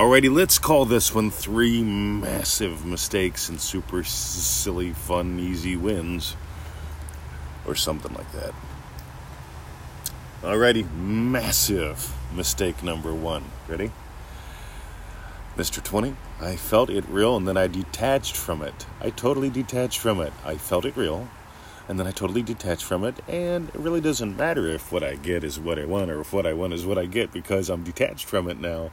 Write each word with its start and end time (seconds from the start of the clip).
Alrighty, 0.00 0.34
let's 0.34 0.58
call 0.58 0.86
this 0.86 1.14
one 1.14 1.30
three 1.30 1.82
massive 1.84 2.86
mistakes 2.86 3.50
and 3.50 3.60
super 3.60 4.02
silly, 4.02 4.94
fun, 4.94 5.38
easy 5.38 5.76
wins. 5.76 6.36
Or 7.66 7.74
something 7.74 8.14
like 8.14 8.32
that. 8.32 8.54
Alrighty, 10.40 10.90
massive 10.90 12.14
mistake 12.34 12.82
number 12.82 13.12
one. 13.12 13.44
Ready? 13.68 13.92
Mr. 15.58 15.84
20, 15.84 16.16
I 16.40 16.56
felt 16.56 16.88
it 16.88 17.04
real 17.06 17.36
and 17.36 17.46
then 17.46 17.58
I 17.58 17.66
detached 17.66 18.38
from 18.38 18.62
it. 18.62 18.86
I 19.02 19.10
totally 19.10 19.50
detached 19.50 19.98
from 19.98 20.22
it. 20.22 20.32
I 20.46 20.56
felt 20.56 20.86
it 20.86 20.96
real 20.96 21.28
and 21.88 21.98
then 21.98 22.06
I 22.06 22.12
totally 22.12 22.40
detached 22.40 22.84
from 22.84 23.04
it. 23.04 23.16
And 23.28 23.68
it 23.68 23.76
really 23.76 24.00
doesn't 24.00 24.34
matter 24.34 24.66
if 24.66 24.92
what 24.92 25.02
I 25.02 25.16
get 25.16 25.44
is 25.44 25.60
what 25.60 25.78
I 25.78 25.84
want 25.84 26.10
or 26.10 26.22
if 26.22 26.32
what 26.32 26.46
I 26.46 26.54
want 26.54 26.72
is 26.72 26.86
what 26.86 26.96
I 26.96 27.04
get 27.04 27.32
because 27.32 27.68
I'm 27.68 27.84
detached 27.84 28.24
from 28.24 28.48
it 28.48 28.58
now. 28.58 28.92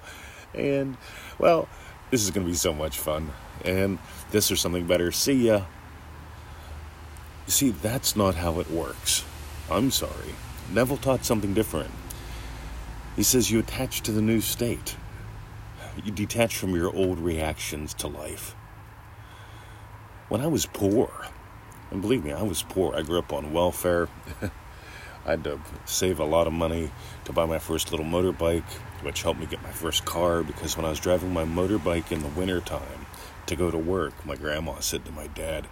And, 0.58 0.98
well, 1.38 1.70
this 2.12 2.24
is 2.24 2.32
going 2.32 2.46
to 2.46 2.52
be 2.52 2.58
so 2.58 2.74
much 2.74 2.98
fun. 2.98 3.32
And 3.64 4.00
this 4.32 4.52
or 4.52 4.56
something 4.56 4.88
better. 4.88 5.12
See 5.12 5.48
ya. 5.48 5.66
You 7.46 7.52
see, 7.52 7.70
that's 7.70 8.16
not 8.16 8.36
how 8.36 8.60
it 8.60 8.70
works. 8.70 9.24
I'm 9.70 9.92
sorry. 9.92 10.36
Neville 10.72 10.98
taught 10.98 11.24
something 11.24 11.54
different. 11.54 11.92
He 13.16 13.24
says 13.24 13.50
you 13.50 13.60
attach 13.60 14.02
to 14.02 14.12
the 14.12 14.22
new 14.22 14.42
state. 14.42 14.96
You 16.04 16.12
detach 16.12 16.56
from 16.58 16.76
your 16.76 16.94
old 16.94 17.20
reactions 17.20 17.94
to 17.96 18.08
life. 18.08 18.56
When 20.30 20.42
I 20.42 20.48
was 20.48 20.66
poor, 20.66 21.10
and 21.90 22.02
believe 22.02 22.24
me, 22.24 22.34
I 22.34 22.44
was 22.44 22.64
poor. 22.64 22.96
I 22.96 23.02
grew 23.02 23.20
up 23.20 23.34
on 23.34 23.54
welfare. 23.54 24.10
I 25.28 25.32
had 25.32 25.44
to 25.44 25.60
save 25.84 26.22
a 26.22 26.26
lot 26.26 26.48
of 26.48 26.54
money 26.54 26.90
to 27.26 27.34
buy 27.34 27.46
my 27.46 27.60
first 27.60 27.92
little 27.92 28.06
motorbike, 28.06 28.64
which 29.02 29.24
helped 29.24 29.42
me 29.42 29.46
get 29.46 29.62
my 29.62 29.72
first 29.72 30.06
car 30.06 30.42
because 30.42 30.78
when 30.78 30.86
I 30.86 30.90
was 30.90 31.02
driving 31.02 31.34
my 31.34 31.44
motorbike 31.44 32.14
in 32.14 32.22
the 32.22 32.30
wintertime 32.30 33.06
to 33.48 33.56
go 33.58 33.70
to 33.70 33.78
work, 33.78 34.26
my 34.26 34.38
grandma 34.38 34.80
said 34.80 35.04
to 35.04 35.12
my 35.12 35.28
dad, 35.28 35.68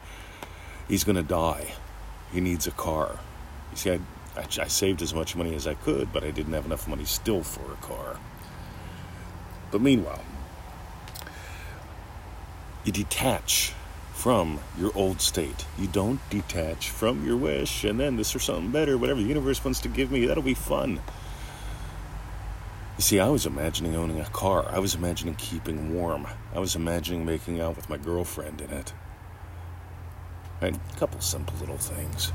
He's 0.89 1.05
going 1.05 1.15
to 1.15 1.23
die. 1.23 1.73
He 2.33 2.41
needs 2.41 2.67
a 2.67 2.71
car. 2.71 3.17
You 3.71 3.77
see, 3.77 3.91
I, 3.91 3.99
I, 4.35 4.45
I 4.59 4.67
saved 4.67 5.01
as 5.01 5.13
much 5.13 5.37
money 5.37 5.55
as 5.55 5.65
I 5.65 5.73
could, 5.73 6.11
but 6.11 6.25
I 6.25 6.31
didn't 6.31 6.53
have 6.53 6.65
enough 6.65 6.87
money 6.87 7.05
still 7.05 7.41
for 7.41 7.71
a 7.71 7.77
car. 7.77 8.17
But 9.71 9.79
meanwhile, 9.81 10.23
you 12.83 12.91
detach 12.91 13.73
from 14.15 14.59
your 14.79 14.91
old 14.95 15.21
state. 15.21 15.65
You 15.77 15.87
don't 15.87 16.19
detach 16.29 16.89
from 16.89 17.25
your 17.25 17.37
wish 17.37 17.83
and 17.83 17.99
then 17.99 18.15
this 18.15 18.35
or 18.35 18.39
something 18.39 18.71
better, 18.71 18.97
whatever 18.97 19.21
the 19.21 19.27
universe 19.27 19.63
wants 19.63 19.81
to 19.81 19.89
give 19.89 20.09
me, 20.09 20.25
that'll 20.25 20.41
be 20.41 20.55
fun. 20.55 21.01
You 22.97 23.03
see, 23.03 23.19
I 23.19 23.27
was 23.27 23.45
imagining 23.45 23.95
owning 23.95 24.21
a 24.21 24.25
car. 24.25 24.65
I 24.69 24.79
was 24.79 24.95
imagining 24.95 25.35
keeping 25.35 25.93
warm. 25.93 26.25
I 26.55 26.59
was 26.59 26.75
imagining 26.75 27.25
making 27.25 27.59
out 27.59 27.75
with 27.75 27.89
my 27.89 27.97
girlfriend 27.97 28.61
in 28.61 28.71
it. 28.71 28.93
Right? 30.61 30.75
A 30.75 30.97
couple 30.97 31.19
simple 31.19 31.55
little 31.59 31.77
things. 31.77 32.31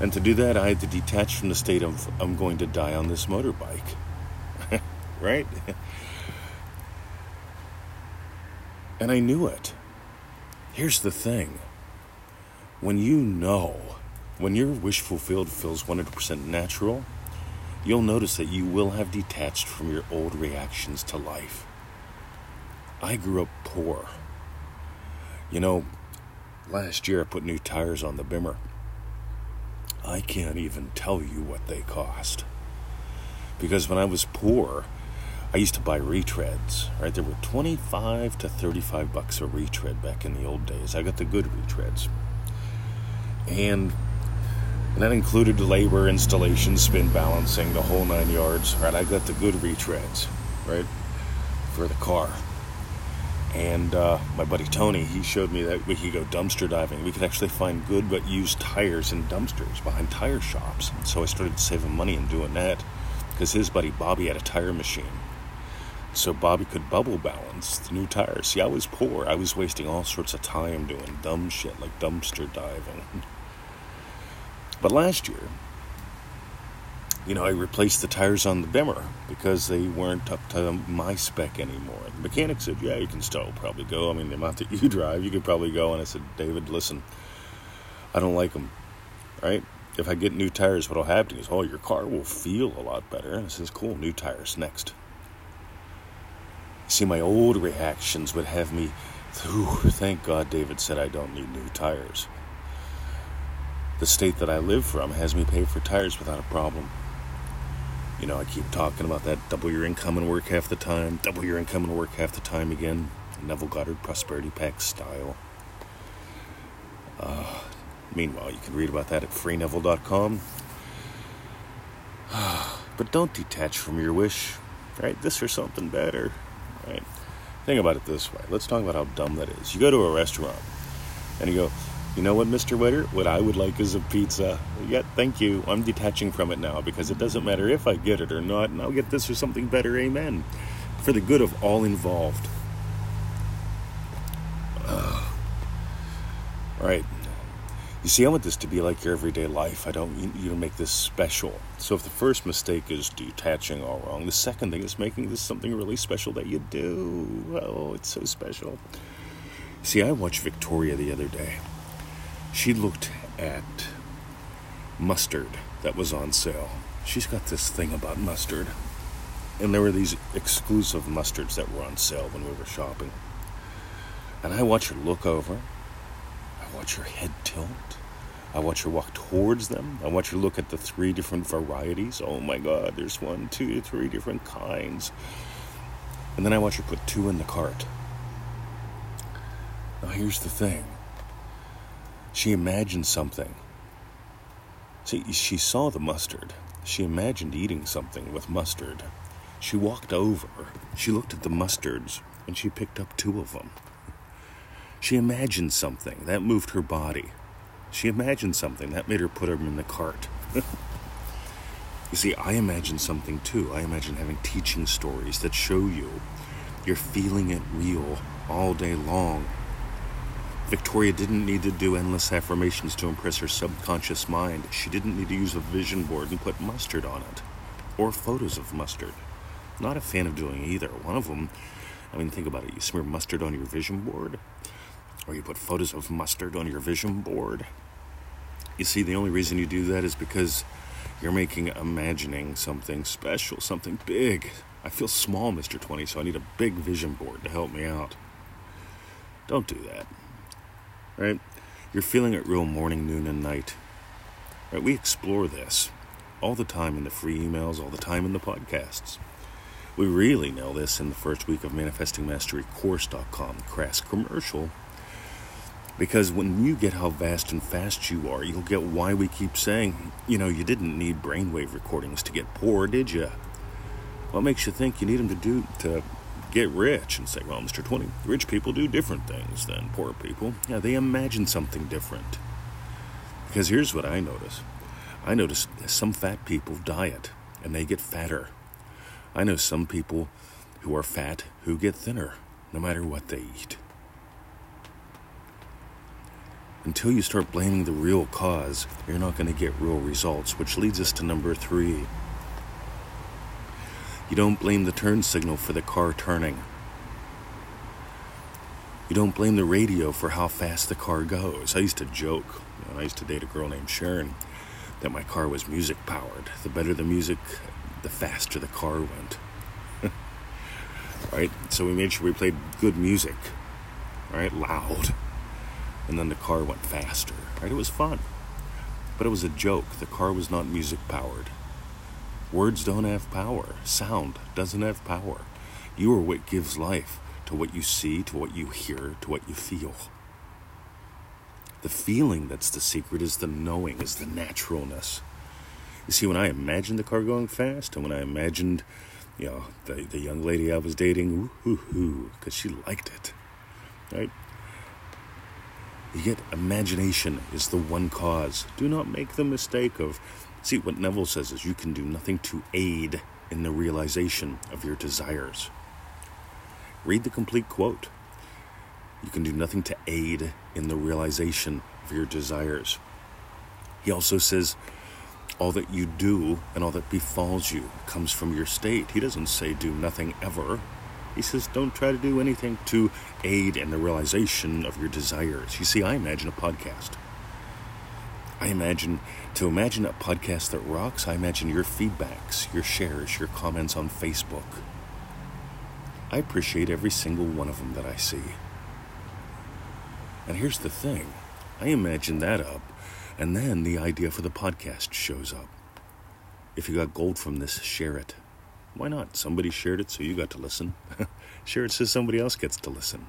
And 0.00 0.12
to 0.12 0.20
do 0.20 0.34
that, 0.34 0.56
I 0.56 0.68
had 0.68 0.80
to 0.80 0.86
detach 0.86 1.34
from 1.34 1.48
the 1.48 1.56
state 1.56 1.82
of 1.82 2.08
I'm 2.22 2.36
going 2.36 2.58
to 2.58 2.66
die 2.66 2.94
on 2.94 3.08
this 3.08 3.26
motorbike. 3.26 3.96
right? 5.20 5.48
and 9.00 9.10
I 9.10 9.18
knew 9.18 9.48
it. 9.48 9.74
Here's 10.72 11.00
the 11.00 11.10
thing 11.10 11.58
when 12.80 12.96
you 12.96 13.16
know, 13.16 13.74
when 14.38 14.54
your 14.54 14.68
wish 14.68 15.00
fulfilled 15.00 15.48
feels 15.48 15.82
100% 15.82 16.46
natural, 16.46 17.04
you'll 17.84 18.02
notice 18.02 18.36
that 18.36 18.48
you 18.48 18.64
will 18.64 18.90
have 18.90 19.10
detached 19.10 19.66
from 19.66 19.92
your 19.92 20.04
old 20.12 20.34
reactions 20.34 21.02
to 21.04 21.16
life. 21.16 21.66
I 23.02 23.16
grew 23.16 23.42
up 23.42 23.48
poor. 23.64 24.06
You 25.50 25.58
know, 25.58 25.84
last 26.70 27.08
year 27.08 27.20
I 27.20 27.24
put 27.24 27.44
new 27.44 27.58
tires 27.58 28.04
on 28.04 28.16
the 28.16 28.24
Bimmer. 28.24 28.56
I 30.04 30.20
can't 30.20 30.56
even 30.56 30.92
tell 30.94 31.20
you 31.20 31.42
what 31.42 31.66
they 31.66 31.80
cost. 31.80 32.44
Because 33.58 33.88
when 33.88 33.98
I 33.98 34.04
was 34.04 34.24
poor, 34.32 34.84
I 35.52 35.56
used 35.56 35.74
to 35.74 35.80
buy 35.80 35.98
retreads, 35.98 36.88
right? 37.00 37.12
There 37.12 37.24
were 37.24 37.34
25 37.42 38.38
to 38.38 38.48
35 38.48 39.12
bucks 39.12 39.40
a 39.40 39.46
retread 39.46 40.00
back 40.00 40.24
in 40.24 40.34
the 40.34 40.44
old 40.44 40.64
days. 40.64 40.94
I 40.94 41.02
got 41.02 41.16
the 41.16 41.24
good 41.24 41.46
retreads. 41.46 42.08
And, 43.48 43.92
and 44.94 45.02
that 45.02 45.10
included 45.10 45.58
labor, 45.58 46.08
installation, 46.08 46.76
spin 46.76 47.12
balancing, 47.12 47.72
the 47.72 47.82
whole 47.82 48.04
nine 48.04 48.30
yards, 48.30 48.76
right? 48.76 48.94
I 48.94 49.02
got 49.02 49.26
the 49.26 49.32
good 49.32 49.54
retreads, 49.54 50.28
right? 50.68 50.84
For 51.72 51.88
the 51.88 51.94
car. 51.94 52.30
And 53.52 53.92
uh, 53.92 54.20
my 54.36 54.44
buddy 54.44 54.66
Tony, 54.66 55.02
he 55.02 55.24
showed 55.24 55.50
me 55.50 55.64
that 55.64 55.84
we 55.84 55.96
could 55.96 56.12
go 56.12 56.22
dumpster 56.26 56.70
diving. 56.70 57.02
We 57.02 57.10
could 57.10 57.24
actually 57.24 57.48
find 57.48 57.84
good 57.88 58.08
but 58.08 58.24
used 58.28 58.60
tires 58.60 59.10
in 59.10 59.24
dumpsters 59.24 59.82
behind 59.82 60.12
tire 60.12 60.40
shops. 60.40 60.92
And 60.96 61.04
So 61.04 61.24
I 61.24 61.26
started 61.26 61.58
saving 61.58 61.96
money 61.96 62.14
and 62.14 62.28
doing 62.28 62.54
that 62.54 62.84
because 63.32 63.50
his 63.50 63.68
buddy 63.68 63.90
Bobby 63.90 64.28
had 64.28 64.36
a 64.36 64.40
tire 64.40 64.72
machine 64.72 65.06
so 66.12 66.32
Bobby 66.32 66.64
could 66.64 66.90
bubble 66.90 67.18
balance 67.18 67.78
the 67.78 67.94
new 67.94 68.06
tires. 68.06 68.48
See, 68.48 68.60
I 68.60 68.66
was 68.66 68.86
poor. 68.86 69.26
I 69.26 69.34
was 69.34 69.56
wasting 69.56 69.86
all 69.88 70.04
sorts 70.04 70.34
of 70.34 70.42
time 70.42 70.86
doing 70.86 71.18
dumb 71.22 71.50
shit 71.50 71.80
like 71.80 71.98
dumpster 72.00 72.52
diving. 72.52 73.02
But 74.82 74.92
last 74.92 75.28
year, 75.28 75.40
you 77.26 77.34
know, 77.34 77.44
I 77.44 77.50
replaced 77.50 78.00
the 78.00 78.08
tires 78.08 78.46
on 78.46 78.62
the 78.62 78.68
Bimmer 78.68 79.04
because 79.28 79.68
they 79.68 79.86
weren't 79.86 80.32
up 80.32 80.48
to 80.50 80.72
my 80.72 81.14
spec 81.14 81.60
anymore. 81.60 82.00
The 82.16 82.22
mechanic 82.22 82.60
said, 82.60 82.78
Yeah, 82.80 82.96
you 82.96 83.06
can 83.06 83.22
still 83.22 83.52
probably 83.56 83.84
go. 83.84 84.10
I 84.10 84.14
mean, 84.14 84.30
the 84.30 84.36
amount 84.36 84.58
that 84.58 84.72
you 84.72 84.88
drive, 84.88 85.22
you 85.22 85.30
could 85.30 85.44
probably 85.44 85.70
go. 85.70 85.92
And 85.92 86.00
I 86.00 86.04
said, 86.04 86.22
David, 86.36 86.68
listen, 86.70 87.02
I 88.14 88.20
don't 88.20 88.34
like 88.34 88.52
them, 88.52 88.70
right? 89.42 89.62
If 89.98 90.08
I 90.08 90.14
get 90.14 90.32
new 90.32 90.48
tires, 90.48 90.88
what'll 90.88 91.04
happen 91.04 91.38
is, 91.38 91.48
oh, 91.50 91.62
your 91.62 91.78
car 91.78 92.06
will 92.06 92.24
feel 92.24 92.72
a 92.78 92.80
lot 92.80 93.08
better. 93.10 93.34
And 93.34 93.46
I 93.46 93.48
says, 93.48 93.70
cool, 93.70 93.96
new 93.96 94.12
tires 94.12 94.56
next. 94.56 94.94
See, 96.90 97.04
my 97.04 97.20
old 97.20 97.56
reactions 97.56 98.34
would 98.34 98.46
have 98.46 98.72
me, 98.72 98.90
ooh, 99.46 99.76
thank 99.76 100.24
God 100.24 100.50
David 100.50 100.80
said 100.80 100.98
I 100.98 101.06
don't 101.06 101.32
need 101.32 101.48
new 101.52 101.68
tires. 101.68 102.26
The 104.00 104.06
state 104.06 104.38
that 104.38 104.50
I 104.50 104.58
live 104.58 104.84
from 104.84 105.12
has 105.12 105.32
me 105.32 105.44
pay 105.44 105.64
for 105.64 105.78
tires 105.78 106.18
without 106.18 106.40
a 106.40 106.42
problem. 106.42 106.90
You 108.18 108.26
know, 108.26 108.38
I 108.38 108.44
keep 108.44 108.68
talking 108.72 109.06
about 109.06 109.22
that 109.22 109.38
double 109.48 109.70
your 109.70 109.84
income 109.84 110.18
and 110.18 110.28
work 110.28 110.48
half 110.48 110.68
the 110.68 110.74
time, 110.74 111.20
double 111.22 111.44
your 111.44 111.58
income 111.58 111.84
and 111.84 111.96
work 111.96 112.10
half 112.14 112.32
the 112.32 112.40
time 112.40 112.72
again. 112.72 113.08
Neville 113.40 113.68
Goddard 113.68 114.02
Prosperity 114.02 114.50
Pack 114.50 114.80
style. 114.80 115.36
Uh, 117.20 117.60
meanwhile, 118.16 118.50
you 118.50 118.58
can 118.64 118.74
read 118.74 118.88
about 118.88 119.06
that 119.10 119.22
at 119.22 119.30
freeneville.com. 119.30 120.40
but 122.96 123.12
don't 123.12 123.32
detach 123.32 123.78
from 123.78 124.00
your 124.00 124.12
wish, 124.12 124.56
right? 125.00 125.22
This 125.22 125.40
or 125.40 125.46
something 125.46 125.88
better. 125.88 126.32
Right? 126.86 127.02
Think 127.66 127.78
about 127.80 127.96
it 127.96 128.04
this 128.04 128.32
way. 128.32 128.40
Let's 128.48 128.66
talk 128.66 128.82
about 128.82 128.94
how 128.94 129.04
dumb 129.14 129.36
that 129.36 129.48
is. 129.48 129.74
You 129.74 129.80
go 129.80 129.90
to 129.90 130.04
a 130.04 130.14
restaurant 130.14 130.58
and 131.40 131.50
you 131.50 131.56
go, 131.56 131.70
you 132.16 132.22
know 132.22 132.34
what, 132.34 132.48
Mr. 132.48 132.76
Waiter? 132.76 133.04
What 133.04 133.26
I 133.26 133.40
would 133.40 133.56
like 133.56 133.78
is 133.78 133.94
a 133.94 134.00
pizza. 134.00 134.58
Yeah, 134.88 135.02
thank 135.14 135.40
you. 135.40 135.62
I'm 135.68 135.82
detaching 135.82 136.32
from 136.32 136.50
it 136.50 136.58
now 136.58 136.80
because 136.80 137.10
it 137.10 137.18
doesn't 137.18 137.44
matter 137.44 137.68
if 137.68 137.86
I 137.86 137.96
get 137.96 138.20
it 138.20 138.32
or 138.32 138.40
not, 138.40 138.70
and 138.70 138.82
I'll 138.82 138.90
get 138.90 139.10
this 139.10 139.30
or 139.30 139.34
something 139.34 139.66
better. 139.66 139.96
Amen. 139.96 140.44
For 141.02 141.12
the 141.12 141.20
good 141.20 141.40
of 141.40 141.62
all 141.62 141.84
involved. 141.84 142.48
Uh, 144.84 145.30
all 146.80 146.86
right. 146.86 147.04
You 148.02 148.08
see, 148.08 148.24
I 148.24 148.30
want 148.30 148.44
this 148.44 148.56
to 148.56 148.66
be 148.66 148.80
like 148.80 149.04
your 149.04 149.12
everyday 149.12 149.46
life. 149.46 149.86
I 149.86 149.90
don't 149.90 150.34
you 150.34 150.48
to 150.48 150.56
make 150.56 150.76
this 150.76 150.90
special. 150.90 151.60
So 151.76 151.94
if 151.94 152.02
the 152.02 152.08
first 152.08 152.46
mistake 152.46 152.90
is 152.90 153.10
detaching 153.10 153.84
all 153.84 154.02
wrong, 154.06 154.24
the 154.24 154.32
second 154.32 154.70
thing 154.70 154.82
is 154.82 154.98
making 154.98 155.28
this 155.28 155.42
something 155.42 155.74
really 155.74 155.96
special 155.96 156.32
that 156.32 156.46
you 156.46 156.60
do. 156.70 157.60
Oh, 157.62 157.92
it's 157.92 158.08
so 158.08 158.24
special. 158.24 158.78
See, 159.82 160.02
I 160.02 160.12
watched 160.12 160.40
Victoria 160.40 160.96
the 160.96 161.12
other 161.12 161.28
day. 161.28 161.58
She 162.54 162.72
looked 162.72 163.10
at 163.38 163.64
mustard 164.98 165.48
that 165.82 165.94
was 165.94 166.10
on 166.10 166.32
sale. 166.32 166.70
She's 167.04 167.26
got 167.26 167.46
this 167.46 167.68
thing 167.68 167.92
about 167.92 168.16
mustard. 168.16 168.68
And 169.60 169.74
there 169.74 169.82
were 169.82 169.92
these 169.92 170.16
exclusive 170.34 171.02
mustards 171.02 171.54
that 171.56 171.70
were 171.70 171.82
on 171.82 171.98
sale 171.98 172.30
when 172.30 172.46
we 172.46 172.52
were 172.52 172.64
shopping. 172.64 173.10
And 174.42 174.54
I 174.54 174.62
watch 174.62 174.88
her 174.88 174.96
look 174.96 175.26
over 175.26 175.60
I 176.72 176.76
watch 176.76 176.96
her 176.96 177.04
head 177.04 177.30
tilt. 177.44 177.68
I 178.52 178.58
watch 178.58 178.82
her 178.82 178.90
walk 178.90 179.14
towards 179.14 179.68
them. 179.68 179.98
I 180.04 180.08
watch 180.08 180.30
her 180.30 180.36
look 180.36 180.58
at 180.58 180.70
the 180.70 180.76
three 180.76 181.12
different 181.12 181.46
varieties. 181.46 182.20
Oh 182.24 182.40
my 182.40 182.58
God, 182.58 182.94
there's 182.96 183.22
one, 183.22 183.48
two, 183.48 183.80
three 183.80 184.08
different 184.08 184.44
kinds. 184.44 185.12
And 186.36 186.44
then 186.44 186.52
I 186.52 186.58
watch 186.58 186.76
her 186.76 186.82
put 186.82 187.06
two 187.06 187.28
in 187.28 187.38
the 187.38 187.44
cart. 187.44 187.86
Now, 190.02 190.08
here's 190.08 190.40
the 190.40 190.48
thing 190.48 190.84
she 192.32 192.52
imagined 192.52 193.06
something. 193.06 193.54
See, 195.04 195.32
she 195.32 195.56
saw 195.56 195.90
the 195.90 195.98
mustard. 195.98 196.52
She 196.84 197.04
imagined 197.04 197.54
eating 197.54 197.86
something 197.86 198.32
with 198.32 198.48
mustard. 198.48 199.02
She 199.58 199.76
walked 199.76 200.12
over. 200.12 200.48
She 200.96 201.10
looked 201.10 201.34
at 201.34 201.42
the 201.42 201.50
mustards 201.50 202.20
and 202.46 202.56
she 202.56 202.70
picked 202.70 202.98
up 202.98 203.16
two 203.16 203.40
of 203.40 203.52
them. 203.52 203.70
She 205.00 205.16
imagined 205.16 205.72
something 205.72 206.24
that 206.26 206.42
moved 206.42 206.70
her 206.70 206.82
body. 206.82 207.32
She 207.90 208.06
imagined 208.08 208.54
something 208.54 208.90
that 208.90 209.08
made 209.08 209.20
her 209.20 209.28
put 209.28 209.48
them 209.48 209.66
in 209.66 209.76
the 209.76 209.82
cart. 209.82 210.28
you 210.54 210.62
see, 212.12 212.34
I 212.34 212.52
imagine 212.52 212.98
something 212.98 213.40
too. 213.40 213.72
I 213.72 213.80
imagine 213.80 214.16
having 214.16 214.38
teaching 214.42 214.86
stories 214.86 215.40
that 215.40 215.54
show 215.54 215.86
you 215.86 216.20
you're 216.86 216.96
feeling 216.96 217.50
it 217.50 217.62
real 217.74 218.18
all 218.48 218.74
day 218.74 218.94
long. 218.94 219.46
Victoria 220.68 221.12
didn't 221.12 221.44
need 221.44 221.62
to 221.62 221.70
do 221.70 221.96
endless 221.96 222.32
affirmations 222.32 222.94
to 222.96 223.08
impress 223.08 223.38
her 223.38 223.48
subconscious 223.48 224.28
mind. 224.28 224.64
She 224.70 224.88
didn't 224.88 225.18
need 225.18 225.28
to 225.28 225.34
use 225.34 225.54
a 225.54 225.60
vision 225.60 226.04
board 226.04 226.30
and 226.30 226.40
put 226.40 226.60
mustard 226.60 227.04
on 227.04 227.22
it, 227.22 227.42
or 227.98 228.12
photos 228.12 228.56
of 228.56 228.72
mustard. 228.72 229.12
Not 229.78 229.96
a 229.96 230.00
fan 230.00 230.26
of 230.26 230.36
doing 230.36 230.64
either. 230.64 230.88
One 230.88 231.16
of 231.16 231.26
them, 231.26 231.50
I 232.12 232.16
mean, 232.16 232.30
think 232.30 232.46
about 232.46 232.64
it. 232.64 232.74
You 232.74 232.80
smear 232.80 233.02
mustard 233.02 233.42
on 233.42 233.52
your 233.52 233.64
vision 233.64 234.00
board, 234.00 234.38
or 235.30 235.34
you 235.34 235.42
put 235.42 235.56
photos 235.56 235.94
of 235.94 236.10
mustard 236.10 236.56
on 236.56 236.66
your 236.66 236.80
vision 236.80 237.20
board. 237.20 237.64
You 238.76 238.84
see, 238.84 239.04
the 239.04 239.14
only 239.14 239.30
reason 239.30 239.58
you 239.58 239.66
do 239.66 239.84
that 239.84 240.02
is 240.02 240.16
because 240.16 240.64
you're 241.22 241.30
making 241.30 241.68
imagining 241.68 242.56
something 242.56 243.04
special, 243.04 243.60
something 243.60 244.00
big. 244.06 244.50
I 244.82 244.88
feel 244.88 245.06
small, 245.06 245.52
Mr. 245.52 245.80
20, 245.80 246.04
so 246.06 246.18
I 246.18 246.24
need 246.24 246.34
a 246.34 246.42
big 246.58 246.72
vision 246.72 247.12
board 247.12 247.44
to 247.44 247.50
help 247.50 247.72
me 247.72 247.84
out. 247.84 248.16
Don't 249.46 249.68
do 249.68 249.76
that. 249.88 250.08
Right? 251.16 251.38
You're 251.94 252.02
feeling 252.02 252.32
it 252.32 252.44
real 252.48 252.64
morning, 252.64 253.06
noon, 253.06 253.28
and 253.28 253.40
night. 253.40 253.74
Right? 254.72 254.82
We 254.82 254.94
explore 254.94 255.46
this 255.46 255.92
all 256.40 256.56
the 256.56 256.64
time 256.64 256.96
in 256.96 257.04
the 257.04 257.10
free 257.10 257.38
emails, 257.38 257.80
all 257.80 257.90
the 257.90 257.98
time 257.98 258.26
in 258.26 258.32
the 258.32 258.40
podcasts. 258.40 259.18
We 259.96 260.06
really 260.06 260.50
nail 260.50 260.72
this 260.72 260.98
in 260.98 261.08
the 261.08 261.14
first 261.14 261.46
week 261.46 261.62
of 261.62 261.70
ManifestingMasteryCourse.com, 261.70 263.58
crass 263.68 264.00
commercial. 264.00 264.70
Because 265.98 266.32
when 266.32 266.64
you 266.64 266.76
get 266.76 266.94
how 266.94 267.10
vast 267.10 267.52
and 267.52 267.62
fast 267.62 268.10
you 268.10 268.30
are, 268.30 268.42
you'll 268.42 268.62
get 268.62 268.82
why 268.82 269.12
we 269.12 269.28
keep 269.28 269.56
saying, 269.56 270.12
you 270.26 270.38
know, 270.38 270.48
you 270.48 270.64
didn't 270.64 270.98
need 270.98 271.22
brainwave 271.22 271.74
recordings 271.74 272.22
to 272.22 272.32
get 272.32 272.54
poor, 272.54 272.86
did 272.86 273.10
you? 273.10 273.30
What 274.30 274.42
makes 274.42 274.66
you 274.66 274.72
think 274.72 275.00
you 275.00 275.06
need 275.06 275.18
them 275.18 275.28
to 275.28 275.34
do 275.34 275.66
to 275.80 276.02
get 276.52 276.68
rich 276.70 277.18
and 277.18 277.28
say, 277.28 277.40
well, 277.46 277.60
Mr. 277.60 277.84
20, 277.84 278.08
rich 278.24 278.46
people 278.46 278.72
do 278.72 278.88
different 278.88 279.26
things 279.26 279.66
than 279.66 279.90
poor 279.92 280.12
people? 280.12 280.54
Yeah, 280.68 280.78
they 280.78 280.94
imagine 280.94 281.46
something 281.46 281.86
different. 281.86 282.38
Because 283.48 283.68
here's 283.68 283.94
what 283.94 284.06
I 284.06 284.20
notice 284.20 284.60
I 285.26 285.34
notice 285.34 285.66
some 285.86 286.12
fat 286.12 286.44
people 286.44 286.76
diet 286.84 287.30
and 287.62 287.74
they 287.74 287.84
get 287.84 288.00
fatter. 288.00 288.48
I 289.34 289.44
know 289.44 289.56
some 289.56 289.86
people 289.86 290.28
who 290.80 290.96
are 290.96 291.02
fat 291.02 291.44
who 291.64 291.76
get 291.76 291.94
thinner 291.94 292.34
no 292.72 292.80
matter 292.80 293.04
what 293.04 293.28
they 293.28 293.38
eat. 293.38 293.76
Until 296.82 297.12
you 297.12 297.20
start 297.20 297.52
blaming 297.52 297.84
the 297.84 297.92
real 297.92 298.24
cause, 298.26 298.86
you're 299.06 299.18
not 299.18 299.36
going 299.36 299.52
to 299.52 299.58
get 299.58 299.74
real 299.78 299.98
results, 299.98 300.58
which 300.58 300.78
leads 300.78 300.98
us 300.98 301.12
to 301.12 301.24
number 301.24 301.54
three. 301.54 302.06
You 304.30 304.36
don't 304.36 304.58
blame 304.58 304.84
the 304.84 304.92
turn 304.92 305.22
signal 305.22 305.58
for 305.58 305.74
the 305.74 305.82
car 305.82 306.14
turning. 306.14 306.62
You 309.10 309.16
don't 309.16 309.34
blame 309.34 309.56
the 309.56 309.64
radio 309.64 310.10
for 310.10 310.30
how 310.30 310.48
fast 310.48 310.88
the 310.88 310.94
car 310.94 311.22
goes. 311.24 311.76
I 311.76 311.80
used 311.80 311.98
to 311.98 312.06
joke, 312.06 312.62
you 312.78 312.94
know, 312.94 313.00
I 313.00 313.02
used 313.02 313.18
to 313.18 313.26
date 313.26 313.42
a 313.42 313.46
girl 313.46 313.68
named 313.68 313.90
Sharon, 313.90 314.34
that 315.00 315.10
my 315.10 315.22
car 315.22 315.48
was 315.48 315.68
music 315.68 315.98
powered. 316.06 316.48
The 316.62 316.70
better 316.70 316.94
the 316.94 317.02
music, 317.02 317.38
the 318.02 318.08
faster 318.08 318.58
the 318.58 318.68
car 318.68 319.00
went. 319.00 319.38
right? 321.32 321.50
So 321.68 321.84
we 321.84 321.92
made 321.92 322.14
sure 322.14 322.24
we 322.24 322.32
played 322.32 322.54
good 322.80 322.96
music, 322.96 323.36
right? 324.32 324.52
Loud. 324.54 325.12
And 326.10 326.18
then 326.18 326.28
the 326.28 326.34
car 326.34 326.64
went 326.64 326.84
faster, 326.84 327.34
right? 327.62 327.70
It 327.70 327.76
was 327.76 327.88
fun. 327.88 328.18
But 329.16 329.28
it 329.28 329.30
was 329.30 329.44
a 329.44 329.48
joke. 329.48 329.88
The 330.00 330.06
car 330.06 330.32
was 330.32 330.50
not 330.50 330.66
music 330.66 330.98
powered. 331.06 331.50
Words 332.52 332.82
don't 332.82 333.04
have 333.04 333.30
power. 333.30 333.76
Sound 333.84 334.40
doesn't 334.56 334.82
have 334.82 335.04
power. 335.04 335.42
You 335.96 336.12
are 336.14 336.20
what 336.20 336.46
gives 336.46 336.76
life 336.76 337.20
to 337.46 337.54
what 337.54 337.72
you 337.76 337.82
see, 337.82 338.24
to 338.24 338.36
what 338.36 338.56
you 338.56 338.66
hear, 338.70 339.14
to 339.20 339.30
what 339.30 339.48
you 339.48 339.54
feel. 339.54 339.94
The 341.82 341.88
feeling 341.88 342.48
that's 342.48 342.70
the 342.70 342.80
secret 342.80 343.22
is 343.22 343.36
the 343.36 343.46
knowing, 343.46 344.02
is 344.02 344.16
the 344.16 344.26
naturalness. 344.26 345.20
You 346.08 346.12
see, 346.12 346.26
when 346.26 346.36
I 346.36 346.48
imagined 346.48 346.98
the 346.98 347.04
car 347.04 347.22
going 347.22 347.46
fast, 347.46 347.94
and 347.94 348.04
when 348.04 348.12
I 348.12 348.20
imagined, 348.20 348.82
you 349.38 349.46
know, 349.46 349.64
the, 349.84 350.02
the 350.02 350.18
young 350.18 350.42
lady 350.42 350.72
I 350.72 350.78
was 350.78 350.96
dating, 350.96 351.50
because 351.62 352.52
she 352.52 352.68
liked 352.68 353.12
it, 353.14 353.32
right? 354.10 354.30
Yet 356.14 356.38
imagination 356.52 357.40
is 357.52 357.68
the 357.68 357.76
one 357.76 358.10
cause. 358.10 358.66
Do 358.76 358.88
not 358.88 359.06
make 359.06 359.34
the 359.34 359.44
mistake 359.44 360.00
of, 360.00 360.18
see, 360.62 360.78
what 360.78 360.98
Neville 360.98 361.26
says 361.26 361.52
is 361.52 361.64
you 361.64 361.74
can 361.74 361.92
do 361.92 362.02
nothing 362.02 362.38
to 362.40 362.62
aid 362.74 363.22
in 363.50 363.62
the 363.62 363.70
realization 363.70 364.58
of 364.72 364.84
your 364.84 364.96
desires. 364.96 365.70
Read 367.04 367.24
the 367.24 367.30
complete 367.30 367.68
quote. 367.68 368.08
You 369.22 369.30
can 369.30 369.42
do 369.42 369.52
nothing 369.52 369.82
to 369.84 369.96
aid 370.06 370.52
in 370.74 370.88
the 370.88 370.96
realization 370.96 371.82
of 372.04 372.12
your 372.12 372.26
desires. 372.26 372.98
He 374.02 374.10
also 374.10 374.38
says, 374.38 374.76
all 375.58 375.72
that 375.72 375.90
you 375.90 376.06
do 376.06 376.58
and 376.74 376.82
all 376.82 376.90
that 376.90 377.10
befalls 377.10 377.70
you 377.70 377.90
comes 378.06 378.32
from 378.32 378.56
your 378.56 378.66
state. 378.66 379.10
He 379.10 379.20
doesn't 379.20 379.46
say 379.46 379.74
do 379.74 379.92
nothing 379.92 380.34
ever. 380.42 380.80
He 381.34 381.42
says 381.42 381.68
don't 381.68 381.94
try 381.94 382.12
to 382.12 382.18
do 382.18 382.40
anything 382.40 382.78
to 382.86 383.10
aid 383.44 383.76
in 383.76 383.90
the 383.90 383.98
realization 383.98 384.84
of 384.84 384.98
your 384.98 385.08
desires. 385.08 385.78
You 385.78 385.84
see, 385.84 386.02
I 386.02 386.14
imagine 386.14 386.48
a 386.48 386.52
podcast. 386.52 387.12
I 388.60 388.66
imagine 388.66 389.20
to 389.54 389.66
imagine 389.66 390.04
a 390.04 390.12
podcast 390.12 390.70
that 390.70 390.80
rocks, 390.80 391.26
I 391.26 391.34
imagine 391.34 391.70
your 391.70 391.84
feedbacks, 391.84 392.72
your 392.74 392.82
shares, 392.82 393.38
your 393.38 393.48
comments 393.48 393.96
on 393.96 394.10
Facebook. 394.10 394.82
I 396.30 396.38
appreciate 396.38 396.90
every 396.90 397.10
single 397.10 397.46
one 397.46 397.68
of 397.68 397.78
them 397.78 397.94
that 397.94 398.06
I 398.06 398.16
see. 398.16 398.42
And 400.46 400.58
here's 400.58 400.78
the 400.78 400.90
thing 400.90 401.32
I 401.80 401.86
imagine 401.86 402.40
that 402.40 402.60
up 402.60 402.82
and 403.40 403.56
then 403.56 403.82
the 403.82 403.96
idea 403.96 404.30
for 404.30 404.42
the 404.42 404.50
podcast 404.50 405.14
shows 405.14 405.54
up. 405.54 405.68
If 406.76 406.88
you 406.88 406.96
got 406.96 407.14
gold 407.14 407.38
from 407.38 407.56
this, 407.56 407.80
share 407.80 408.18
it. 408.18 408.34
Why 408.94 409.08
not? 409.08 409.36
Somebody 409.36 409.70
shared 409.70 410.00
it, 410.00 410.10
so 410.10 410.22
you 410.22 410.34
got 410.34 410.50
to 410.50 410.58
listen. 410.58 410.94
share 411.64 411.84
it 411.84 411.92
so 411.92 412.04
somebody 412.04 412.38
else 412.38 412.56
gets 412.56 412.76
to 412.78 412.90
listen. 412.90 413.26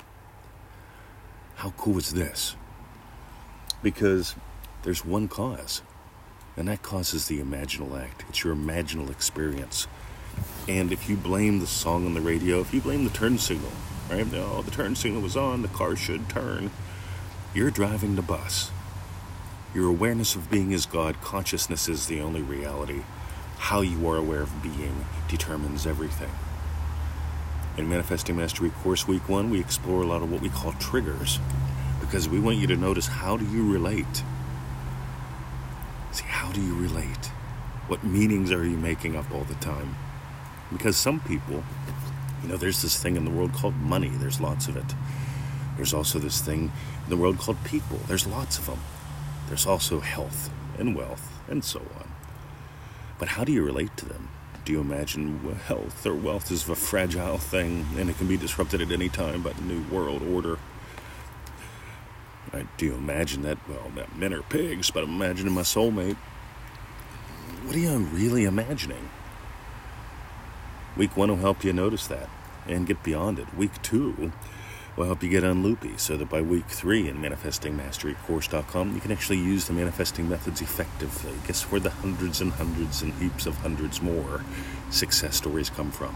How 1.55 1.71
cool 1.77 1.97
is 1.97 2.13
this? 2.13 2.55
Because 3.83 4.35
there's 4.83 5.05
one 5.05 5.27
cause, 5.27 5.81
and 6.57 6.67
that 6.67 6.81
cause 6.81 7.13
is 7.13 7.27
the 7.27 7.39
imaginal 7.39 7.99
act. 8.01 8.25
It's 8.29 8.43
your 8.43 8.55
imaginal 8.55 9.09
experience. 9.11 9.87
And 10.67 10.91
if 10.91 11.09
you 11.09 11.15
blame 11.15 11.59
the 11.59 11.67
song 11.67 12.05
on 12.05 12.13
the 12.13 12.21
radio, 12.21 12.61
if 12.61 12.73
you 12.73 12.81
blame 12.81 13.03
the 13.03 13.09
turn 13.09 13.37
signal, 13.37 13.71
right? 14.09 14.25
Oh, 14.33 14.61
the 14.61 14.71
turn 14.71 14.95
signal 14.95 15.21
was 15.21 15.37
on, 15.37 15.61
the 15.61 15.67
car 15.67 15.95
should 15.95 16.29
turn. 16.29 16.71
You're 17.53 17.71
driving 17.71 18.15
the 18.15 18.21
bus. 18.21 18.71
Your 19.73 19.87
awareness 19.87 20.35
of 20.35 20.49
being 20.49 20.71
is 20.71 20.85
God, 20.85 21.21
consciousness 21.21 21.87
is 21.87 22.07
the 22.07 22.21
only 22.21 22.41
reality. 22.41 23.03
How 23.61 23.81
you 23.81 24.09
are 24.09 24.17
aware 24.17 24.41
of 24.41 24.63
being 24.63 25.05
determines 25.29 25.85
everything. 25.85 26.31
In 27.77 27.87
Manifesting 27.87 28.35
Mastery 28.35 28.71
Course 28.81 29.07
Week 29.07 29.29
1, 29.29 29.49
we 29.49 29.59
explore 29.61 30.01
a 30.01 30.05
lot 30.05 30.23
of 30.23 30.31
what 30.31 30.41
we 30.41 30.49
call 30.49 30.73
triggers 30.73 31.39
because 32.01 32.27
we 32.27 32.39
want 32.39 32.57
you 32.57 32.67
to 32.67 32.75
notice 32.75 33.07
how 33.07 33.37
do 33.37 33.45
you 33.45 33.71
relate? 33.71 34.23
See, 36.11 36.25
how 36.25 36.51
do 36.51 36.59
you 36.59 36.75
relate? 36.75 37.27
What 37.87 38.03
meanings 38.03 38.51
are 38.51 38.65
you 38.65 38.75
making 38.75 39.15
up 39.15 39.31
all 39.31 39.43
the 39.43 39.55
time? 39.55 39.95
Because 40.73 40.97
some 40.97 41.21
people, 41.21 41.63
you 42.41 42.49
know, 42.49 42.57
there's 42.57 42.81
this 42.81 43.01
thing 43.01 43.15
in 43.15 43.23
the 43.23 43.31
world 43.31 43.53
called 43.53 43.75
money, 43.75 44.09
there's 44.09 44.41
lots 44.41 44.67
of 44.67 44.75
it. 44.75 44.95
There's 45.77 45.93
also 45.93 46.17
this 46.19 46.41
thing 46.41 46.71
in 47.03 47.09
the 47.09 47.15
world 47.15 47.37
called 47.37 47.63
people, 47.63 47.99
there's 48.07 48.27
lots 48.27 48.57
of 48.57 48.65
them. 48.65 48.79
There's 49.47 49.67
also 49.67 49.99
health 49.99 50.49
and 50.77 50.95
wealth 50.95 51.31
and 51.47 51.63
so 51.63 51.79
on. 51.79 52.10
But 53.21 53.29
how 53.29 53.43
do 53.43 53.51
you 53.51 53.63
relate 53.63 53.95
to 53.97 54.07
them? 54.07 54.29
Do 54.65 54.73
you 54.73 54.81
imagine 54.81 55.37
health 55.67 56.07
or 56.07 56.15
wealth 56.15 56.51
is 56.51 56.67
a 56.67 56.73
fragile 56.73 57.37
thing 57.37 57.85
and 57.95 58.09
it 58.09 58.17
can 58.17 58.25
be 58.25 58.35
disrupted 58.35 58.81
at 58.81 58.91
any 58.91 59.09
time 59.09 59.43
by 59.43 59.53
the 59.53 59.61
new 59.61 59.83
world 59.95 60.23
order? 60.23 60.57
Right? 62.51 62.65
Do 62.77 62.95
imagine 62.95 63.43
that, 63.43 63.59
well, 63.69 63.91
that 63.93 64.17
men 64.17 64.33
are 64.33 64.41
pigs, 64.41 64.89
but 64.89 65.03
I'm 65.03 65.21
imagining 65.21 65.53
my 65.53 65.61
soulmate? 65.61 66.15
What 67.63 67.75
are 67.75 67.79
you 67.79 67.95
really 67.95 68.45
imagining? 68.45 69.11
Week 70.97 71.15
one 71.15 71.29
will 71.29 71.35
help 71.35 71.63
you 71.63 71.73
notice 71.73 72.07
that 72.07 72.27
and 72.65 72.87
get 72.87 73.03
beyond 73.03 73.37
it. 73.37 73.53
Week 73.53 73.79
two 73.83 74.31
will 74.95 75.05
help 75.05 75.23
you 75.23 75.29
get 75.29 75.43
unloopy 75.43 75.99
so 75.99 76.17
that 76.17 76.29
by 76.29 76.41
week 76.41 76.67
three 76.67 77.07
in 77.07 77.17
manifestingmasterycourse.com 77.17 78.93
you 78.93 79.01
can 79.01 79.11
actually 79.11 79.37
use 79.37 79.67
the 79.67 79.73
manifesting 79.73 80.27
methods 80.27 80.61
effectively. 80.61 81.33
Guess 81.47 81.63
where 81.63 81.79
the 81.79 81.89
hundreds 81.89 82.41
and 82.41 82.51
hundreds 82.53 83.01
and 83.01 83.13
heaps 83.13 83.45
of 83.45 83.55
hundreds 83.57 84.01
more 84.01 84.43
success 84.89 85.37
stories 85.37 85.69
come 85.69 85.91
from? 85.91 86.15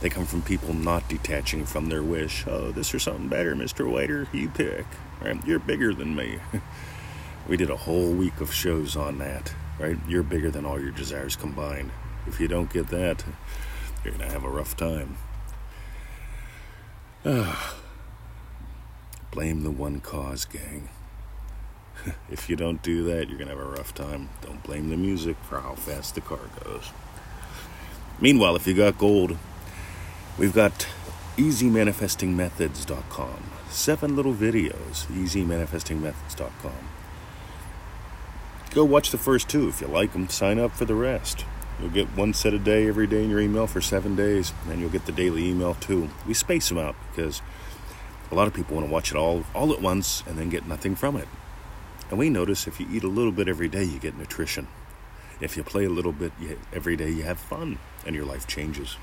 They 0.00 0.10
come 0.10 0.26
from 0.26 0.42
people 0.42 0.74
not 0.74 1.08
detaching 1.08 1.64
from 1.64 1.88
their 1.88 2.02
wish. 2.02 2.46
Oh, 2.46 2.70
this 2.70 2.94
or 2.94 2.98
something 2.98 3.28
better, 3.28 3.56
Mr. 3.56 3.90
Waiter, 3.90 4.28
you 4.32 4.48
pick. 4.48 4.84
Right? 5.20 5.44
You're 5.46 5.58
bigger 5.58 5.94
than 5.94 6.14
me. 6.14 6.38
we 7.48 7.56
did 7.56 7.70
a 7.70 7.76
whole 7.76 8.12
week 8.12 8.40
of 8.40 8.52
shows 8.52 8.94
on 8.94 9.18
that, 9.18 9.54
right? 9.78 9.96
You're 10.06 10.22
bigger 10.22 10.50
than 10.50 10.66
all 10.66 10.80
your 10.80 10.90
desires 10.90 11.34
combined. 11.34 11.90
If 12.26 12.40
you 12.40 12.48
don't 12.48 12.72
get 12.72 12.88
that, 12.88 13.24
you're 14.04 14.14
going 14.14 14.28
to 14.28 14.32
have 14.32 14.44
a 14.44 14.50
rough 14.50 14.76
time. 14.76 15.16
Blame 19.32 19.64
the 19.64 19.72
one 19.72 20.00
cause, 20.00 20.44
gang. 20.44 20.90
if 22.30 22.48
you 22.48 22.54
don't 22.54 22.80
do 22.82 23.02
that, 23.04 23.28
you're 23.28 23.36
going 23.36 23.48
to 23.48 23.56
have 23.56 23.66
a 23.66 23.68
rough 23.68 23.92
time. 23.92 24.28
Don't 24.42 24.62
blame 24.62 24.90
the 24.90 24.96
music 24.96 25.36
for 25.42 25.60
how 25.60 25.74
fast 25.74 26.14
the 26.14 26.20
car 26.20 26.38
goes. 26.62 26.92
Meanwhile, 28.20 28.54
if 28.54 28.68
you 28.68 28.74
got 28.74 28.96
gold, 28.96 29.36
we've 30.38 30.54
got 30.54 30.86
easymanifestingmethods.com. 31.36 33.42
Seven 33.70 34.14
little 34.14 34.34
videos, 34.34 35.06
easymanifestingmethods.com. 35.06 36.88
Go 38.70 38.84
watch 38.84 39.10
the 39.10 39.18
first 39.18 39.48
two. 39.48 39.66
If 39.68 39.80
you 39.80 39.88
like 39.88 40.12
them, 40.12 40.28
sign 40.28 40.60
up 40.60 40.76
for 40.76 40.84
the 40.84 40.94
rest. 40.94 41.44
You'll 41.80 41.90
get 41.90 42.08
one 42.16 42.32
set 42.32 42.54
a 42.54 42.58
day 42.58 42.88
every 42.88 43.06
day 43.06 43.22
in 43.22 43.30
your 43.30 43.40
email 43.40 43.66
for 43.66 43.80
seven 43.80 44.16
days, 44.16 44.52
and 44.68 44.80
you'll 44.80 44.90
get 44.90 45.04
the 45.04 45.12
daily 45.12 45.46
email 45.48 45.74
too. 45.74 46.08
We 46.26 46.32
space 46.32 46.68
them 46.68 46.78
out 46.78 46.96
because 47.10 47.42
a 48.30 48.34
lot 48.34 48.48
of 48.48 48.54
people 48.54 48.76
want 48.76 48.86
to 48.86 48.92
watch 48.92 49.10
it 49.10 49.16
all 49.16 49.44
all 49.54 49.72
at 49.72 49.82
once 49.82 50.22
and 50.26 50.38
then 50.38 50.48
get 50.48 50.66
nothing 50.66 50.94
from 50.94 51.16
it. 51.16 51.28
And 52.08 52.18
we 52.18 52.30
notice 52.30 52.66
if 52.66 52.80
you 52.80 52.86
eat 52.90 53.04
a 53.04 53.08
little 53.08 53.32
bit 53.32 53.48
every 53.48 53.68
day, 53.68 53.84
you 53.84 53.98
get 53.98 54.16
nutrition. 54.16 54.68
If 55.40 55.56
you 55.56 55.62
play 55.62 55.84
a 55.84 55.90
little 55.90 56.12
bit 56.12 56.32
every 56.72 56.96
day, 56.96 57.10
you 57.10 57.24
have 57.24 57.38
fun 57.38 57.78
and 58.06 58.14
your 58.14 58.24
life 58.24 58.46
changes. 58.46 58.96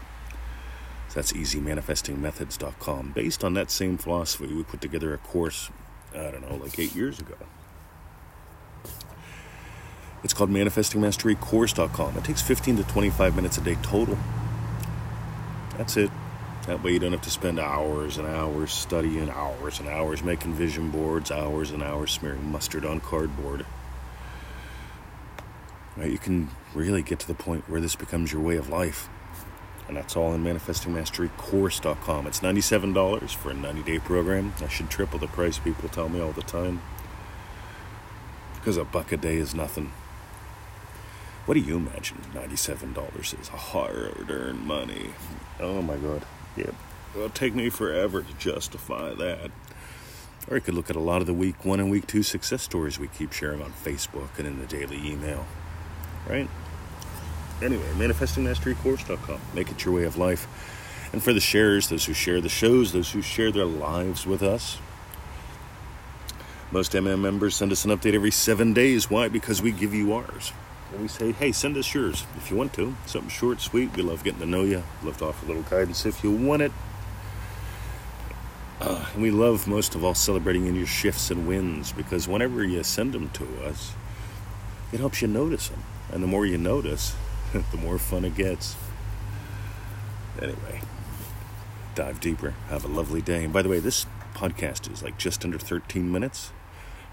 So 1.09 1.15
that's 1.15 1.33
easymanifestingmethods.com. 1.33 3.11
Based 3.11 3.43
on 3.43 3.53
that 3.53 3.69
same 3.69 3.97
philosophy, 3.97 4.47
we 4.47 4.63
put 4.63 4.81
together 4.81 5.13
a 5.13 5.19
course, 5.19 5.69
I 6.11 6.31
don't 6.31 6.49
know, 6.49 6.55
like 6.55 6.79
eight 6.79 6.95
years 6.95 7.19
ago. 7.19 7.35
It's 10.23 10.33
called 10.33 10.49
manifestingmasterycourse.com. 10.49 12.17
It 12.17 12.23
takes 12.23 12.41
15 12.41 12.77
to 12.77 12.83
25 12.83 13.35
minutes 13.35 13.57
a 13.57 13.61
day 13.61 13.75
total. 13.81 14.17
That's 15.77 15.97
it. 15.97 16.11
That 16.67 16.81
way 16.81 16.93
you 16.93 16.99
don't 16.99 17.11
have 17.11 17.21
to 17.23 17.29
spend 17.29 17.59
hours 17.59 18.17
and 18.17 18.25
hours 18.25 18.71
studying, 18.71 19.29
hours 19.29 19.81
and 19.81 19.89
hours 19.89 20.23
making 20.23 20.53
vision 20.53 20.91
boards, 20.91 21.29
hours 21.29 21.71
and 21.71 21.83
hours 21.83 22.11
smearing 22.11 22.49
mustard 22.49 22.85
on 22.85 23.01
cardboard. 23.01 23.65
Right, 25.97 26.09
you 26.09 26.17
can 26.17 26.49
really 26.73 27.01
get 27.01 27.19
to 27.19 27.27
the 27.27 27.33
point 27.33 27.69
where 27.69 27.81
this 27.81 27.95
becomes 27.95 28.31
your 28.31 28.41
way 28.41 28.55
of 28.55 28.69
life. 28.69 29.09
And 29.89 29.97
that's 29.97 30.15
all 30.15 30.33
in 30.33 30.41
manifestingmasterycourse.com. 30.41 32.27
It's 32.27 32.39
$97 32.39 33.29
for 33.31 33.51
a 33.51 33.53
90 33.53 33.83
day 33.83 33.99
program. 33.99 34.53
I 34.61 34.69
should 34.69 34.89
triple 34.89 35.19
the 35.19 35.27
price, 35.27 35.59
people 35.59 35.89
tell 35.89 36.07
me 36.07 36.21
all 36.21 36.31
the 36.31 36.41
time. 36.43 36.81
Because 38.55 38.77
a 38.77 38.85
buck 38.85 39.11
a 39.11 39.17
day 39.17 39.35
is 39.35 39.53
nothing. 39.53 39.91
What 41.45 41.55
do 41.55 41.59
you 41.59 41.75
imagine 41.75 42.17
$97 42.33 43.39
is? 43.39 43.49
A 43.49 43.57
hard 43.57 44.29
earned 44.29 44.65
money. 44.65 45.09
Oh 45.59 45.81
my 45.81 45.97
god. 45.97 46.23
Yeah. 46.55 46.71
It'll 47.13 47.29
take 47.29 47.53
me 47.53 47.69
forever 47.69 48.23
to 48.23 48.33
justify 48.35 49.13
that. 49.13 49.51
Or 50.49 50.55
you 50.55 50.61
could 50.61 50.73
look 50.73 50.89
at 50.89 50.95
a 50.95 51.01
lot 51.01 51.19
of 51.21 51.27
the 51.27 51.33
week 51.33 51.65
one 51.65 51.79
and 51.79 51.91
week 51.91 52.07
two 52.07 52.23
success 52.23 52.63
stories 52.63 52.97
we 52.97 53.07
keep 53.07 53.33
sharing 53.33 53.61
on 53.61 53.71
Facebook 53.71 54.37
and 54.37 54.47
in 54.47 54.59
the 54.59 54.65
daily 54.65 54.97
email. 55.05 55.45
Right? 56.27 56.49
Anyway, 57.61 57.87
manifestingmasterycourse.com. 57.95 59.39
Make 59.53 59.69
it 59.69 59.83
your 59.83 59.93
way 59.93 60.03
of 60.03 60.17
life. 60.17 60.47
And 61.11 61.21
for 61.21 61.33
the 61.33 61.39
sharers, 61.39 61.89
those 61.89 62.05
who 62.05 62.13
share 62.13 62.41
the 62.41 62.49
shows, 62.49 62.93
those 62.93 63.11
who 63.11 63.21
share 63.21 63.51
their 63.51 63.65
lives 63.65 64.25
with 64.25 64.41
us, 64.41 64.77
most 66.71 66.93
MM 66.93 67.19
members 67.19 67.55
send 67.55 67.71
us 67.71 67.85
an 67.85 67.91
update 67.91 68.13
every 68.13 68.31
seven 68.31 68.73
days. 68.73 69.09
Why? 69.09 69.27
Because 69.27 69.61
we 69.61 69.71
give 69.71 69.93
you 69.93 70.13
ours. 70.13 70.51
We 70.99 71.07
say, 71.07 71.31
hey, 71.31 71.51
send 71.51 71.75
us 71.77 71.93
yours 71.93 72.25
if 72.37 72.51
you 72.51 72.57
want 72.57 72.73
to. 72.73 72.95
Something 73.05 73.29
short, 73.29 73.61
sweet. 73.61 73.95
We 73.95 74.03
love 74.03 74.23
getting 74.23 74.39
to 74.41 74.45
know 74.45 74.63
you. 74.63 74.83
Love 75.03 75.17
to 75.17 75.25
offer 75.25 75.45
a 75.45 75.47
little 75.47 75.63
guidance 75.63 76.05
if 76.05 76.23
you 76.23 76.31
want 76.31 76.61
it. 76.61 76.71
Uh, 78.79 79.05
and 79.13 79.21
we 79.21 79.31
love 79.31 79.67
most 79.67 79.95
of 79.95 80.03
all 80.03 80.13
celebrating 80.13 80.65
in 80.67 80.75
your 80.75 80.85
shifts 80.85 81.31
and 81.31 81.47
wins 81.47 81.91
because 81.91 82.27
whenever 82.27 82.63
you 82.63 82.83
send 82.83 83.13
them 83.13 83.29
to 83.29 83.45
us, 83.63 83.93
it 84.91 84.99
helps 84.99 85.21
you 85.21 85.27
notice 85.27 85.69
them. 85.69 85.83
And 86.11 86.21
the 86.21 86.27
more 86.27 86.45
you 86.45 86.57
notice, 86.57 87.15
the 87.53 87.77
more 87.77 87.97
fun 87.97 88.25
it 88.25 88.35
gets. 88.35 88.75
Anyway, 90.41 90.81
dive 91.95 92.19
deeper. 92.19 92.51
Have 92.69 92.85
a 92.85 92.89
lovely 92.89 93.21
day. 93.21 93.45
And 93.45 93.53
by 93.53 93.61
the 93.61 93.69
way, 93.69 93.79
this 93.79 94.05
podcast 94.35 94.91
is 94.91 95.01
like 95.01 95.17
just 95.17 95.43
under 95.45 95.57
13 95.57 96.11
minutes 96.11 96.51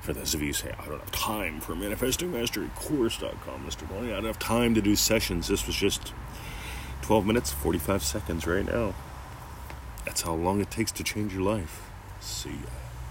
for 0.01 0.13
those 0.13 0.35
of 0.35 0.41
you 0.41 0.49
who 0.49 0.53
say, 0.53 0.73
I 0.79 0.87
don't 0.87 1.01
have 1.01 1.13
time 1.13 1.61
for 1.61 1.75
manifestingmasterycourse.com, 1.75 3.67
Mr. 3.67 3.89
Bonnie. 3.89 4.13
I 4.13 4.17
don't 4.17 4.25
have 4.25 4.39
time 4.39 4.75
to 4.75 4.81
do 4.81 4.97
sessions. 4.97 5.49
This 5.49 5.67
was 5.67 5.77
just 5.77 6.13
12 7.03 7.27
minutes, 7.27 7.53
45 7.53 8.03
seconds 8.03 8.47
right 8.47 8.65
now. 8.65 8.95
That's 10.05 10.23
how 10.23 10.35
long 10.35 10.61
it 10.61 10.71
takes 10.71 10.91
to 10.93 11.05
change 11.05 11.35
your 11.35 11.43
life. 11.43 11.91
See 12.21 12.51
ya. 12.51 12.80